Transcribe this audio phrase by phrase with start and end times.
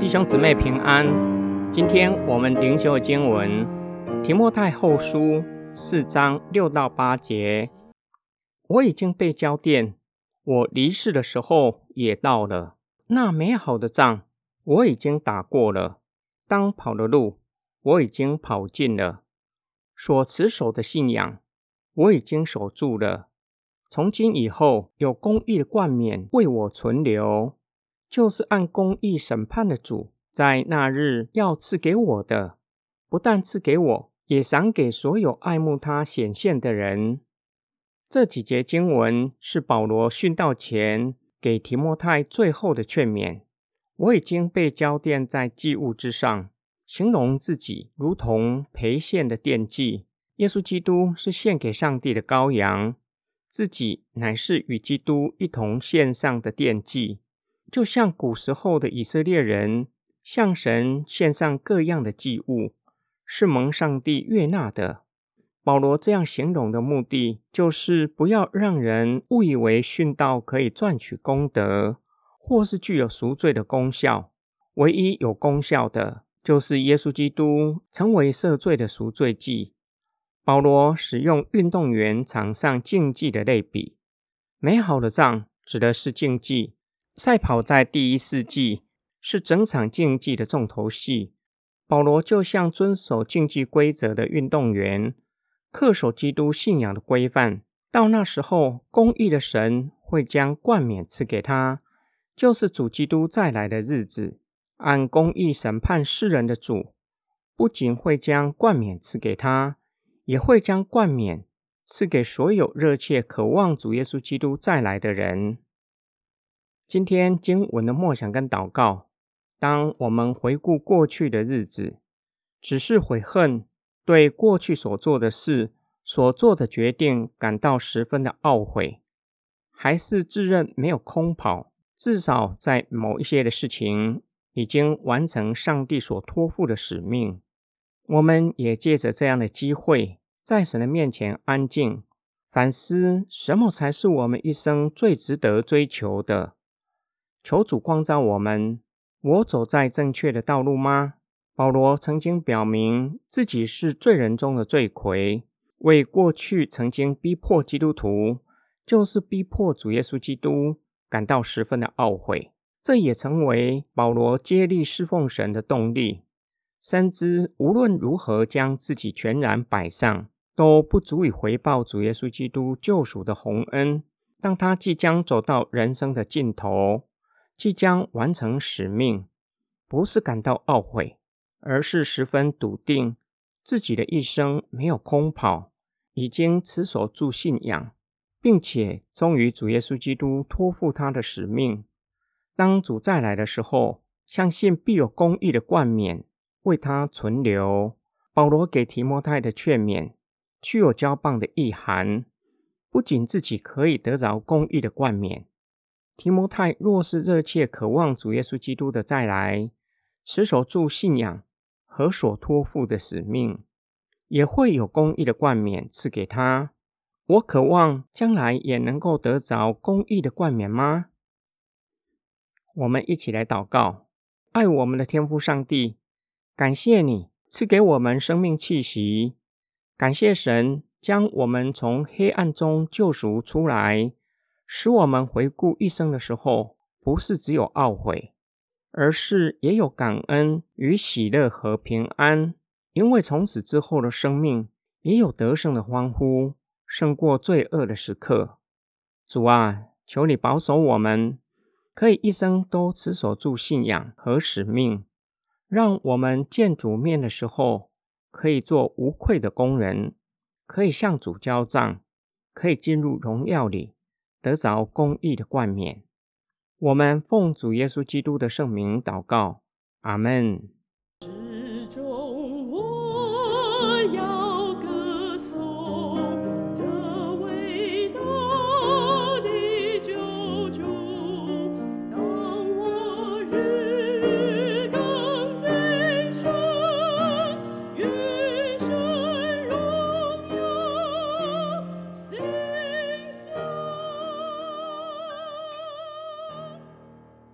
[0.00, 1.06] 弟兄姊妹平安。
[1.70, 3.66] 今天我们灵修经文
[4.22, 5.18] 《提摩太后书》
[5.74, 7.68] 四章六到八节。
[8.66, 9.94] 我已经被交电，
[10.42, 12.76] 我离世的时候也到了。
[13.08, 14.22] 那美好的仗
[14.64, 15.98] 我已经打过了，
[16.48, 17.38] 当跑的路
[17.82, 19.20] 我已经跑尽了。
[19.94, 21.40] 所持守的信仰
[21.92, 23.28] 我已经守住了。
[23.90, 27.54] 从今以后，有公义的冠冕为我存留。
[28.10, 32.58] 就是按公义审判的主，在那日要赐给我的，
[33.08, 37.20] 不但赐给我，也赏给所有爱慕他显现的人。
[38.08, 43.42] 这几节经文是保罗殉道前给提摩太最后的劝勉。
[43.94, 46.50] 我已经被交奠在祭物之上，
[46.84, 50.06] 形容自己如同陪献的奠祭。
[50.36, 52.96] 耶稣基督是献给上帝的羔羊，
[53.48, 57.20] 自己乃是与基督一同献上的奠祭。
[57.70, 59.86] 就像古时候的以色列人
[60.22, 62.74] 向神献上各样的祭物，
[63.24, 65.02] 是蒙上帝悦纳的。
[65.62, 71.98] 保罗这样形容的目的，就是不要让人误以为殉道可以赚取功德，
[72.38, 74.32] 或是具有赎罪的功效。
[74.74, 79.74] 唯一有功效的，就是耶稣基督成为赦罪的赎罪祭。
[80.42, 83.96] 保罗使用运动员场上竞技的类比，
[84.58, 86.74] 美好的仗指的是竞技。
[87.22, 88.80] 赛跑在第一世纪
[89.20, 91.34] 是整场竞技的重头戏。
[91.86, 95.14] 保罗就像遵守竞技规则的运动员，
[95.70, 97.60] 恪守基督信仰的规范。
[97.92, 101.82] 到那时候，公义的神会将冠冕赐给他，
[102.34, 104.40] 就是主基督再来的日子。
[104.78, 106.94] 按公义审判世人的主，
[107.54, 109.76] 不仅会将冠冕赐给他，
[110.24, 111.44] 也会将冠冕
[111.84, 115.58] 赐给所有热切渴望主耶稣基督再来的人。
[116.90, 119.06] 今天经文的默想跟祷告，
[119.60, 122.00] 当我们回顾过去的日子，
[122.60, 123.64] 只是悔恨，
[124.04, 125.70] 对过去所做的事、
[126.02, 129.00] 所做的决定感到十分的懊悔，
[129.70, 134.24] 还是自认没有空跑，至少在某一些的事情
[134.54, 137.40] 已经完成上帝所托付的使命。
[138.08, 142.02] 我们也借着这样的机会，在神的面前安静
[142.50, 146.54] 反思，什么才是我们一生最值得追求的。
[147.42, 148.80] 求主光照我们，
[149.22, 151.14] 我走在正确的道路吗？
[151.56, 155.42] 保罗曾经表明自己是罪人中的罪魁，
[155.78, 158.38] 为过去曾经逼迫基督徒，
[158.86, 160.76] 就是逼迫主耶稣基督，
[161.08, 162.50] 感到十分的懊悔。
[162.82, 166.22] 这也成为保罗接力侍奉神的动力。
[166.80, 174.02] 深知无论如何将自己全然摆上，都不足以回报主耶稣基督救赎的洪恩。
[174.40, 177.02] 当他即将走到人生的尽头。
[177.60, 179.26] 即将完成使命，
[179.86, 181.18] 不是感到懊悔，
[181.58, 183.16] 而是十分笃定
[183.62, 185.70] 自己的一生没有空跑，
[186.14, 187.92] 已经持守住信仰，
[188.40, 191.84] 并且忠于主耶稣基督托付他的使命。
[192.56, 196.24] 当主再来的时候，相信必有公义的冠冕
[196.62, 197.94] 为他存留。
[198.32, 200.14] 保罗给提摩太的劝勉，
[200.62, 202.24] 具有交棒的意涵，
[202.88, 205.44] 不仅自己可以得着公义的冠冕。
[206.20, 209.70] 提摩太若是热切渴望主耶稣基督的再来，
[210.22, 211.42] 持守住信仰
[211.86, 213.60] 和所托付的使命，
[214.28, 216.72] 也会有公义的冠冕赐给他。
[217.24, 221.06] 我渴望将来也能够得着公义的冠冕吗？
[222.74, 224.06] 我们一起来祷告：
[224.52, 225.96] 爱我们的天父上帝，
[226.54, 229.36] 感谢你赐给我们生命气息，
[229.96, 234.12] 感谢神将我们从黑暗中救赎出来。
[234.72, 238.32] 使我们回顾一生的时候，不是只有懊悔，
[238.92, 242.54] 而是也有感恩与喜乐和平安。
[242.92, 244.68] 因为从此之后的生命
[245.00, 246.54] 也有得胜的欢呼，
[246.86, 248.58] 胜过罪恶的时刻。
[249.26, 251.40] 主啊，求你保守我们，
[251.92, 255.04] 可以一生都持守住信仰和使命，
[255.66, 257.90] 让我们见主面的时候，
[258.30, 260.14] 可以做无愧的工人，
[260.64, 262.00] 可以向主交账，
[262.54, 263.94] 可以进入荣耀里。
[264.42, 266.02] 得着公义的冠冕，
[266.78, 269.62] 我们奉主耶稣基督的圣名祷告，
[270.00, 270.68] 阿门。